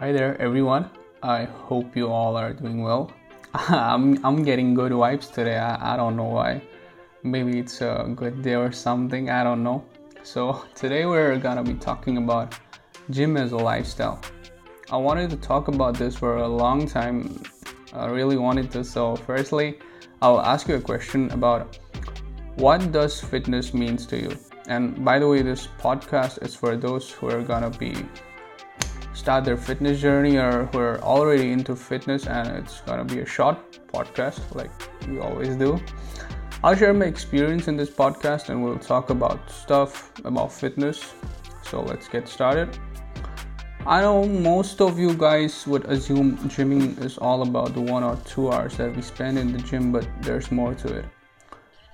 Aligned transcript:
Hi 0.00 0.10
there, 0.10 0.36
everyone. 0.42 0.90
I 1.22 1.44
hope 1.44 1.96
you 1.96 2.08
all 2.08 2.36
are 2.36 2.52
doing 2.52 2.82
well. 2.82 3.12
I'm, 3.54 4.18
I'm 4.26 4.42
getting 4.42 4.74
good 4.74 4.90
vibes 4.90 5.32
today. 5.32 5.56
I, 5.56 5.94
I 5.94 5.96
don't 5.96 6.16
know 6.16 6.24
why. 6.24 6.62
Maybe 7.22 7.60
it's 7.60 7.80
a 7.80 8.12
good 8.16 8.42
day 8.42 8.56
or 8.56 8.72
something. 8.72 9.30
I 9.30 9.44
don't 9.44 9.62
know. 9.62 9.84
So, 10.24 10.64
today 10.74 11.06
we're 11.06 11.36
gonna 11.38 11.62
be 11.62 11.74
talking 11.74 12.16
about 12.16 12.58
gym 13.10 13.36
as 13.36 13.52
a 13.52 13.56
lifestyle. 13.56 14.20
I 14.90 14.96
wanted 14.96 15.30
to 15.30 15.36
talk 15.36 15.68
about 15.68 15.94
this 15.94 16.16
for 16.16 16.38
a 16.38 16.48
long 16.48 16.88
time. 16.88 17.40
I 17.92 18.06
really 18.06 18.36
wanted 18.36 18.72
to. 18.72 18.82
So, 18.82 19.14
firstly, 19.14 19.78
I'll 20.20 20.40
ask 20.40 20.66
you 20.66 20.74
a 20.74 20.80
question 20.80 21.30
about 21.30 21.78
what 22.56 22.90
does 22.90 23.20
fitness 23.20 23.72
means 23.72 24.06
to 24.06 24.20
you? 24.20 24.36
And 24.66 25.04
by 25.04 25.20
the 25.20 25.28
way, 25.28 25.42
this 25.42 25.68
podcast 25.78 26.42
is 26.42 26.56
for 26.56 26.76
those 26.76 27.12
who 27.12 27.30
are 27.30 27.42
gonna 27.42 27.70
be 27.70 27.94
start 29.24 29.42
their 29.42 29.56
fitness 29.56 30.02
journey 30.02 30.36
or 30.36 30.66
who 30.66 30.78
are 30.78 31.00
already 31.00 31.50
into 31.50 31.74
fitness 31.74 32.26
and 32.26 32.46
it's 32.58 32.82
gonna 32.82 33.02
be 33.02 33.20
a 33.20 33.24
short 33.24 33.56
podcast 33.90 34.54
like 34.54 34.70
we 35.08 35.18
always 35.18 35.56
do. 35.56 35.80
I'll 36.62 36.76
share 36.76 36.92
my 36.92 37.06
experience 37.06 37.66
in 37.66 37.74
this 37.74 37.88
podcast 37.88 38.50
and 38.50 38.62
we'll 38.62 38.78
talk 38.78 39.08
about 39.08 39.50
stuff 39.50 40.12
about 40.26 40.52
fitness. 40.52 41.14
So 41.62 41.80
let's 41.80 42.06
get 42.06 42.28
started. 42.28 42.78
I 43.86 44.02
know 44.02 44.26
most 44.26 44.82
of 44.82 44.98
you 44.98 45.14
guys 45.14 45.66
would 45.66 45.86
assume 45.86 46.36
gymming 46.56 47.02
is 47.02 47.16
all 47.16 47.40
about 47.40 47.72
the 47.72 47.80
one 47.80 48.04
or 48.04 48.16
two 48.26 48.52
hours 48.52 48.76
that 48.76 48.94
we 48.94 49.00
spend 49.00 49.38
in 49.38 49.54
the 49.54 49.62
gym, 49.70 49.90
but 49.90 50.06
there's 50.20 50.52
more 50.52 50.74
to 50.74 50.96
it. 50.98 51.06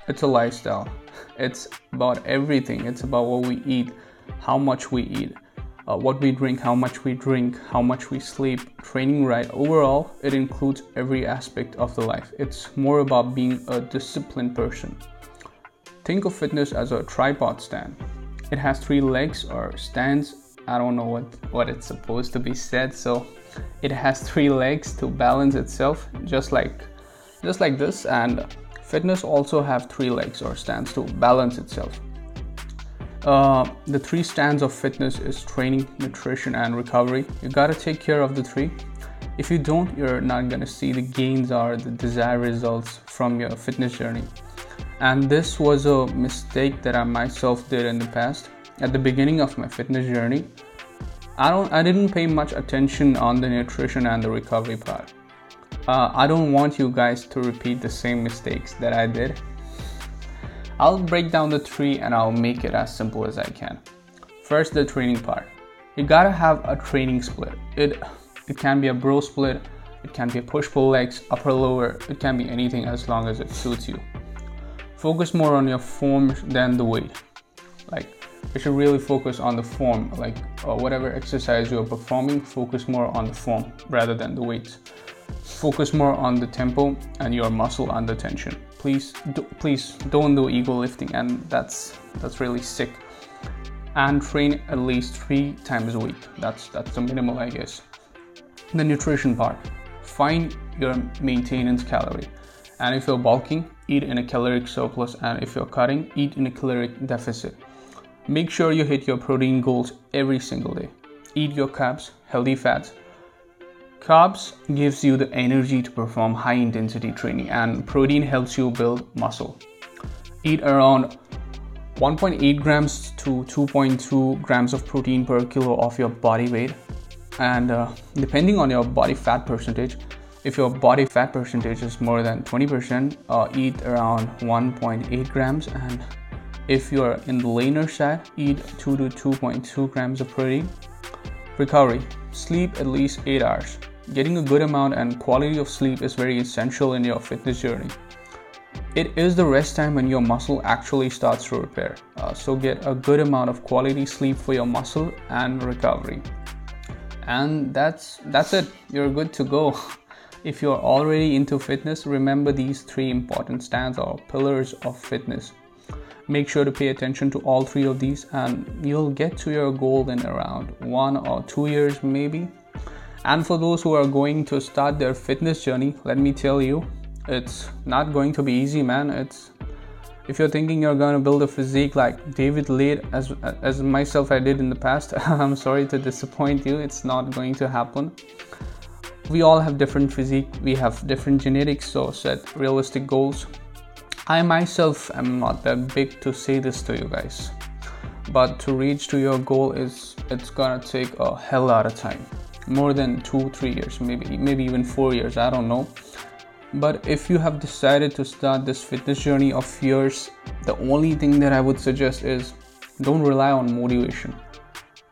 It's 0.08 0.22
a 0.22 0.26
lifestyle, 0.26 0.88
it's 1.38 1.68
about 1.92 2.26
everything. 2.26 2.86
It's 2.86 3.04
about 3.04 3.26
what 3.26 3.46
we 3.46 3.62
eat, 3.64 3.92
how 4.40 4.58
much 4.58 4.90
we 4.90 5.04
eat, 5.04 5.32
uh, 5.88 5.96
what 5.96 6.20
we 6.20 6.32
drink, 6.32 6.60
how 6.60 6.74
much 6.74 7.04
we 7.04 7.14
drink, 7.14 7.58
how 7.68 7.82
much 7.82 8.10
we 8.10 8.20
sleep, 8.20 8.60
training 8.82 9.24
right. 9.24 9.50
Overall, 9.52 10.12
it 10.22 10.34
includes 10.34 10.82
every 10.96 11.26
aspect 11.26 11.76
of 11.76 11.94
the 11.94 12.02
life. 12.02 12.32
It's 12.38 12.76
more 12.76 13.00
about 13.00 13.34
being 13.34 13.64
a 13.68 13.80
disciplined 13.80 14.54
person. 14.54 14.96
Think 16.04 16.24
of 16.24 16.34
fitness 16.34 16.72
as 16.72 16.92
a 16.92 17.02
tripod 17.02 17.60
stand. 17.60 17.96
It 18.50 18.58
has 18.58 18.78
three 18.78 19.00
legs 19.00 19.44
or 19.44 19.76
stands. 19.76 20.56
I 20.66 20.78
don't 20.78 20.96
know 20.96 21.04
what, 21.04 21.24
what 21.52 21.68
it's 21.68 21.86
supposed 21.86 22.32
to 22.34 22.38
be 22.38 22.54
said, 22.54 22.94
so 22.94 23.26
it 23.82 23.92
has 23.92 24.28
three 24.28 24.50
legs 24.50 24.92
to 24.94 25.06
balance 25.06 25.54
itself, 25.54 26.08
just 26.24 26.52
like 26.52 26.84
just 27.42 27.60
like 27.60 27.78
this. 27.78 28.06
And 28.06 28.44
fitness 28.82 29.24
also 29.24 29.62
have 29.62 29.90
three 29.90 30.10
legs 30.10 30.42
or 30.42 30.54
stands 30.54 30.92
to 30.94 31.02
balance 31.02 31.58
itself. 31.58 32.00
Uh, 33.24 33.68
the 33.86 33.98
three 33.98 34.22
stands 34.22 34.62
of 34.62 34.72
fitness 34.72 35.18
is 35.18 35.42
training, 35.44 35.86
nutrition, 35.98 36.54
and 36.54 36.74
recovery. 36.74 37.26
You 37.42 37.50
gotta 37.50 37.74
take 37.74 38.00
care 38.00 38.22
of 38.22 38.34
the 38.34 38.42
three. 38.42 38.70
If 39.36 39.50
you 39.50 39.58
don't, 39.58 39.96
you're 39.96 40.22
not 40.22 40.48
gonna 40.48 40.66
see 40.66 40.92
the 40.92 41.02
gains 41.02 41.52
or 41.52 41.76
the 41.76 41.90
desired 41.90 42.40
results 42.40 43.00
from 43.06 43.38
your 43.38 43.50
fitness 43.50 43.98
journey. 43.98 44.22
And 45.00 45.28
this 45.28 45.60
was 45.60 45.86
a 45.86 46.06
mistake 46.08 46.82
that 46.82 46.96
I 46.96 47.04
myself 47.04 47.68
did 47.68 47.84
in 47.84 47.98
the 47.98 48.06
past. 48.06 48.48
At 48.80 48.92
the 48.92 48.98
beginning 48.98 49.40
of 49.40 49.58
my 49.58 49.68
fitness 49.68 50.06
journey, 50.06 50.46
I 51.36 51.50
don't, 51.50 51.70
I 51.72 51.82
didn't 51.82 52.10
pay 52.10 52.26
much 52.26 52.52
attention 52.52 53.16
on 53.16 53.40
the 53.40 53.48
nutrition 53.48 54.06
and 54.06 54.22
the 54.22 54.30
recovery 54.30 54.76
part. 54.76 55.12
Uh, 55.88 56.10
I 56.14 56.26
don't 56.26 56.52
want 56.52 56.78
you 56.78 56.90
guys 56.90 57.26
to 57.26 57.40
repeat 57.40 57.80
the 57.80 57.88
same 57.90 58.22
mistakes 58.22 58.74
that 58.74 58.92
I 58.92 59.06
did 59.06 59.40
I'll 60.80 60.96
break 60.98 61.30
down 61.30 61.50
the 61.50 61.58
three 61.58 61.98
and 61.98 62.14
I'll 62.14 62.32
make 62.32 62.64
it 62.64 62.72
as 62.72 62.96
simple 62.96 63.26
as 63.26 63.36
I 63.36 63.44
can. 63.44 63.78
First, 64.42 64.72
the 64.72 64.82
training 64.82 65.20
part. 65.20 65.46
You 65.94 66.04
gotta 66.04 66.30
have 66.30 66.64
a 66.64 66.74
training 66.74 67.22
split. 67.22 67.52
It 67.76 68.02
it 68.48 68.56
can 68.56 68.80
be 68.80 68.88
a 68.88 68.94
bro 68.94 69.20
split, 69.20 69.60
it 70.02 70.14
can 70.14 70.28
be 70.30 70.38
a 70.38 70.42
push 70.42 70.70
pull 70.70 70.88
legs, 70.88 71.22
upper 71.30 71.52
lower, 71.52 71.98
it 72.08 72.18
can 72.18 72.38
be 72.38 72.48
anything 72.48 72.86
as 72.86 73.10
long 73.10 73.28
as 73.28 73.40
it 73.40 73.50
suits 73.50 73.88
you. 73.88 74.00
Focus 74.96 75.34
more 75.34 75.54
on 75.54 75.68
your 75.68 75.78
form 75.78 76.34
than 76.44 76.78
the 76.78 76.84
weight. 76.84 77.12
Like 77.92 78.06
you 78.54 78.60
should 78.60 78.74
really 78.74 78.98
focus 78.98 79.38
on 79.38 79.56
the 79.56 79.62
form, 79.62 80.10
like 80.12 80.38
uh, 80.66 80.74
whatever 80.74 81.12
exercise 81.12 81.70
you're 81.70 81.84
performing, 81.84 82.40
focus 82.40 82.88
more 82.88 83.14
on 83.14 83.26
the 83.26 83.34
form 83.34 83.70
rather 83.90 84.14
than 84.14 84.34
the 84.34 84.42
weights. 84.42 84.78
Focus 85.42 85.92
more 85.92 86.14
on 86.14 86.36
the 86.36 86.46
tempo 86.46 86.96
and 87.20 87.34
your 87.34 87.50
muscle 87.50 87.90
under 87.90 88.14
tension 88.14 88.56
please 88.80 89.12
do, 89.34 89.42
please 89.58 89.92
don't 90.08 90.34
do 90.34 90.48
ego 90.48 90.72
lifting 90.72 91.14
and 91.14 91.28
that's 91.50 91.98
that's 92.20 92.40
really 92.40 92.62
sick. 92.62 92.90
And 93.94 94.22
train 94.22 94.62
at 94.68 94.78
least 94.78 95.16
three 95.16 95.52
times 95.64 95.94
a 95.94 95.98
week. 95.98 96.20
That's 96.38 96.68
that's 96.68 96.94
the 96.94 97.02
minimal 97.02 97.38
i 97.38 97.50
guess. 97.50 97.82
The 98.74 98.84
nutrition 98.84 99.36
part. 99.36 99.58
Find 100.02 100.56
your 100.78 100.94
maintenance 101.20 101.84
calorie. 101.84 102.28
And 102.78 102.94
if 102.94 103.06
you're 103.06 103.18
bulking 103.18 103.70
eat 103.88 104.04
in 104.04 104.18
a 104.18 104.24
caloric 104.24 104.66
surplus. 104.66 105.14
And 105.22 105.42
if 105.42 105.54
you're 105.54 105.72
cutting 105.78 106.10
eat 106.14 106.36
in 106.38 106.46
a 106.46 106.50
caloric 106.50 107.06
deficit. 107.06 107.54
Make 108.28 108.50
sure 108.50 108.72
you 108.72 108.84
hit 108.84 109.06
your 109.06 109.18
protein 109.18 109.60
goals 109.60 109.92
every 110.14 110.38
single 110.38 110.74
day. 110.74 110.88
Eat 111.34 111.52
your 111.52 111.68
carbs 111.68 112.10
healthy 112.28 112.54
fats 112.54 112.92
Carbs 114.00 114.54
gives 114.74 115.04
you 115.04 115.18
the 115.18 115.30
energy 115.34 115.82
to 115.82 115.90
perform 115.90 116.32
high 116.32 116.54
intensity 116.54 117.12
training 117.12 117.50
and 117.50 117.86
protein 117.86 118.22
helps 118.22 118.56
you 118.56 118.70
build 118.70 119.14
muscle. 119.14 119.58
Eat 120.42 120.62
around 120.62 121.18
1.8 121.96 122.60
grams 122.60 123.10
to 123.18 123.44
2.2 123.44 124.40
grams 124.40 124.72
of 124.72 124.86
protein 124.86 125.26
per 125.26 125.44
kilo 125.44 125.78
of 125.80 125.98
your 125.98 126.08
body 126.08 126.48
weight. 126.48 126.72
And 127.38 127.70
uh, 127.70 127.92
depending 128.14 128.58
on 128.58 128.70
your 128.70 128.84
body 128.84 129.12
fat 129.12 129.44
percentage 129.44 129.98
if 130.44 130.56
your 130.56 130.70
body 130.70 131.04
fat 131.04 131.34
percentage 131.34 131.82
is 131.82 132.00
more 132.00 132.22
than 132.22 132.42
20% 132.44 133.18
uh, 133.28 133.48
eat 133.54 133.82
around 133.82 134.28
1.8 134.38 135.28
grams. 135.28 135.68
And 135.68 136.02
if 136.68 136.90
you're 136.90 137.20
in 137.26 137.36
the 137.36 137.48
leaner 137.48 137.86
side 137.86 138.22
eat 138.38 138.56
2 138.78 138.96
to 138.96 139.02
2.2 139.10 139.90
grams 139.90 140.22
of 140.22 140.28
protein. 140.30 140.66
Recovery 141.58 142.00
sleep 142.32 142.80
at 142.80 142.86
least 142.86 143.20
8 143.26 143.42
hours 143.42 143.78
Getting 144.12 144.38
a 144.38 144.42
good 144.42 144.62
amount 144.62 144.94
and 144.94 145.20
quality 145.20 145.58
of 145.58 145.68
sleep 145.68 146.02
is 146.02 146.14
very 146.14 146.38
essential 146.38 146.94
in 146.94 147.04
your 147.04 147.20
fitness 147.20 147.60
journey. 147.60 147.88
It 148.96 149.16
is 149.16 149.36
the 149.36 149.44
rest 149.44 149.76
time 149.76 149.94
when 149.94 150.08
your 150.08 150.20
muscle 150.20 150.60
actually 150.64 151.10
starts 151.10 151.44
to 151.44 151.60
repair. 151.60 151.94
Uh, 152.16 152.34
so 152.34 152.56
get 152.56 152.84
a 152.88 152.94
good 152.96 153.20
amount 153.20 153.50
of 153.50 153.62
quality 153.62 154.04
sleep 154.04 154.36
for 154.36 154.52
your 154.52 154.66
muscle 154.66 155.12
and 155.28 155.62
recovery. 155.62 156.20
And 157.28 157.72
that's 157.72 158.18
that's 158.26 158.52
it. 158.52 158.66
You're 158.92 159.10
good 159.10 159.32
to 159.34 159.44
go. 159.44 159.78
If 160.42 160.62
you're 160.62 160.82
already 160.94 161.36
into 161.36 161.58
fitness, 161.58 162.06
remember 162.06 162.50
these 162.50 162.80
three 162.82 163.10
important 163.10 163.62
stands 163.62 163.98
or 163.98 164.18
pillars 164.28 164.72
of 164.84 164.98
fitness. 164.98 165.52
Make 166.28 166.48
sure 166.48 166.64
to 166.64 166.72
pay 166.72 166.88
attention 166.88 167.30
to 167.32 167.40
all 167.40 167.62
three 167.62 167.84
of 167.84 167.98
these 167.98 168.24
and 168.32 168.64
you'll 168.82 169.10
get 169.10 169.36
to 169.38 169.50
your 169.50 169.70
goal 169.70 170.08
in 170.08 170.24
around 170.24 170.74
1 170.80 171.28
or 171.28 171.42
2 171.42 171.66
years 171.66 172.02
maybe 172.02 172.48
and 173.24 173.46
for 173.46 173.58
those 173.58 173.82
who 173.82 173.92
are 173.92 174.06
going 174.06 174.44
to 174.46 174.60
start 174.60 174.98
their 174.98 175.14
fitness 175.14 175.62
journey, 175.62 175.94
let 176.04 176.16
me 176.16 176.32
tell 176.32 176.62
you, 176.62 176.86
it's 177.28 177.68
not 177.84 178.12
going 178.12 178.32
to 178.32 178.42
be 178.42 178.52
easy, 178.52 178.82
man. 178.82 179.10
It's 179.10 179.50
if 180.26 180.38
you're 180.38 180.48
thinking 180.48 180.80
you're 180.80 180.94
going 180.94 181.14
to 181.14 181.20
build 181.20 181.42
a 181.42 181.46
physique 181.46 181.96
like 181.96 182.34
David 182.34 182.70
Laid, 182.70 183.06
as 183.12 183.32
as 183.62 183.82
myself 183.82 184.32
I 184.32 184.38
did 184.38 184.58
in 184.58 184.70
the 184.70 184.76
past, 184.76 185.12
I'm 185.26 185.54
sorry 185.54 185.86
to 185.88 185.98
disappoint 185.98 186.64
you. 186.64 186.78
It's 186.78 187.04
not 187.04 187.30
going 187.30 187.54
to 187.56 187.68
happen. 187.68 188.10
We 189.28 189.42
all 189.42 189.60
have 189.60 189.76
different 189.76 190.12
physique. 190.12 190.48
We 190.62 190.74
have 190.76 191.06
different 191.06 191.42
genetics, 191.42 191.90
so 191.90 192.10
set 192.10 192.56
realistic 192.56 193.06
goals. 193.06 193.46
I 194.28 194.42
myself 194.42 195.10
am 195.14 195.38
not 195.38 195.62
that 195.64 195.94
big 195.94 196.20
to 196.22 196.32
say 196.32 196.58
this 196.58 196.82
to 196.82 196.96
you 196.96 197.04
guys, 197.04 197.50
but 198.32 198.58
to 198.60 198.72
reach 198.72 199.08
to 199.08 199.18
your 199.18 199.38
goal 199.38 199.72
is 199.72 200.16
it's 200.30 200.50
gonna 200.50 200.82
take 200.82 201.18
a 201.18 201.36
hell 201.36 201.66
lot 201.66 201.84
of 201.84 201.94
time 201.94 202.24
more 202.66 202.92
than 202.92 203.20
two 203.22 203.48
three 203.50 203.72
years 203.72 204.00
maybe 204.00 204.36
maybe 204.36 204.64
even 204.64 204.84
four 204.84 205.14
years 205.14 205.36
i 205.36 205.50
don't 205.50 205.68
know. 205.68 205.86
But 206.72 207.08
if 207.08 207.28
you 207.28 207.38
have 207.38 207.58
decided 207.58 208.14
to 208.14 208.24
start 208.24 208.64
this 208.64 208.82
fitness 208.84 209.20
journey 209.20 209.52
of 209.52 209.66
yours 209.82 210.30
the 210.66 210.76
only 210.78 211.14
thing 211.14 211.40
that 211.40 211.52
i 211.52 211.60
would 211.60 211.80
suggest 211.80 212.22
is 212.22 212.52
don't 213.00 213.22
rely 213.22 213.50
on 213.50 213.74
motivation. 213.74 214.34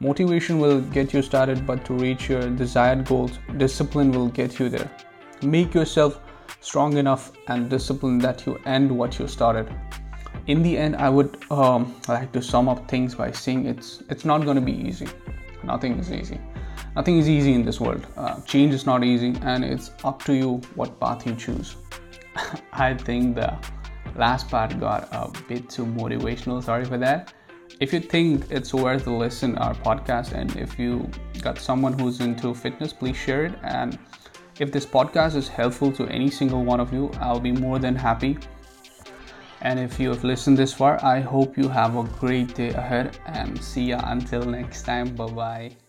Motivation 0.00 0.61
will 0.61 0.81
get 0.81 1.12
you 1.12 1.23
started 1.23 1.67
but 1.67 1.85
to 1.87 1.95
reach 1.95 2.29
your 2.29 2.49
desired 2.50 3.05
goals 3.06 3.39
discipline 3.56 4.12
will 4.12 4.29
get 4.29 4.61
you 4.61 4.69
there. 4.69 4.91
Make 5.43 5.75
yourself 5.75 6.21
strong 6.61 6.97
enough 6.97 7.33
and 7.49 7.69
disciplined 7.69 8.23
that 8.23 8.47
you 8.47 8.61
end 8.67 8.93
what 8.93 9.19
you 9.19 9.27
started. 9.27 9.69
In 10.47 10.62
the 10.62 10.79
end 10.79 10.95
i 10.97 11.09
would 11.09 11.37
um, 11.50 11.93
like 12.06 12.31
to 12.33 12.43
sum 12.43 12.69
up 12.69 12.89
things 12.89 13.17
by 13.17 13.33
saying 13.33 13.67
it's 13.67 14.03
it's 14.09 14.25
not 14.25 14.45
going 14.45 14.56
to 14.56 14.67
be 14.73 14.79
easy. 14.93 15.09
Nothing 15.65 15.99
is 15.99 16.12
easy 16.12 16.41
Nothing 16.99 17.19
is 17.19 17.29
easy 17.29 17.55
in 17.55 17.65
this 17.65 17.81
world. 17.81 18.06
Uh, 18.17 18.41
change 18.53 18.75
is 18.75 18.85
not 18.85 19.05
easy, 19.05 19.33
and 19.43 19.65
it's 19.65 19.91
up 20.05 20.23
to 20.25 20.35
you 20.35 20.61
what 20.75 21.00
path 21.00 21.27
you 21.27 21.35
choose. 21.47 21.77
I 22.73 22.95
think 22.95 23.37
the 23.37 23.50
last 24.17 24.49
part 24.49 24.79
got 24.81 25.09
a 25.12 25.31
bit 25.49 25.71
too 25.71 25.87
motivational. 25.87 26.62
Sorry 26.71 26.85
for 26.95 26.99
that. 27.09 27.35
if 27.81 27.93
you 27.93 28.00
think 28.00 28.45
it's 28.50 28.75
worth 28.75 29.05
to 29.05 29.15
listen 29.15 29.56
our 29.59 29.75
podcast 29.75 30.33
and 30.33 30.56
if 30.56 30.79
you 30.79 31.09
got 31.41 31.59
someone 31.59 31.97
who's 31.99 32.21
into 32.21 32.53
fitness 32.53 32.93
please 32.93 33.17
share 33.17 33.45
it 33.47 33.55
and 33.62 33.99
if 34.59 34.73
this 34.73 34.85
podcast 34.85 35.37
is 35.37 35.49
helpful 35.49 35.93
to 35.93 36.06
any 36.09 36.31
single 36.31 36.65
one 36.65 36.81
of 36.81 36.93
you 36.93 37.11
i'll 37.21 37.41
be 37.41 37.53
more 37.53 37.79
than 37.79 37.95
happy 37.95 38.37
and 39.61 39.79
if 39.79 40.00
you 40.00 40.09
have 40.09 40.25
listened 40.25 40.56
this 40.59 40.73
far 40.73 41.03
i 41.05 41.21
hope 41.21 41.56
you 41.56 41.69
have 41.69 41.97
a 41.97 42.05
great 42.19 42.55
day 42.55 42.71
ahead 42.71 43.17
and 43.27 43.62
see 43.62 43.91
ya 43.91 44.00
until 44.06 44.43
next 44.45 44.83
time 44.83 45.15
bye 45.15 45.27
bye 45.43 45.88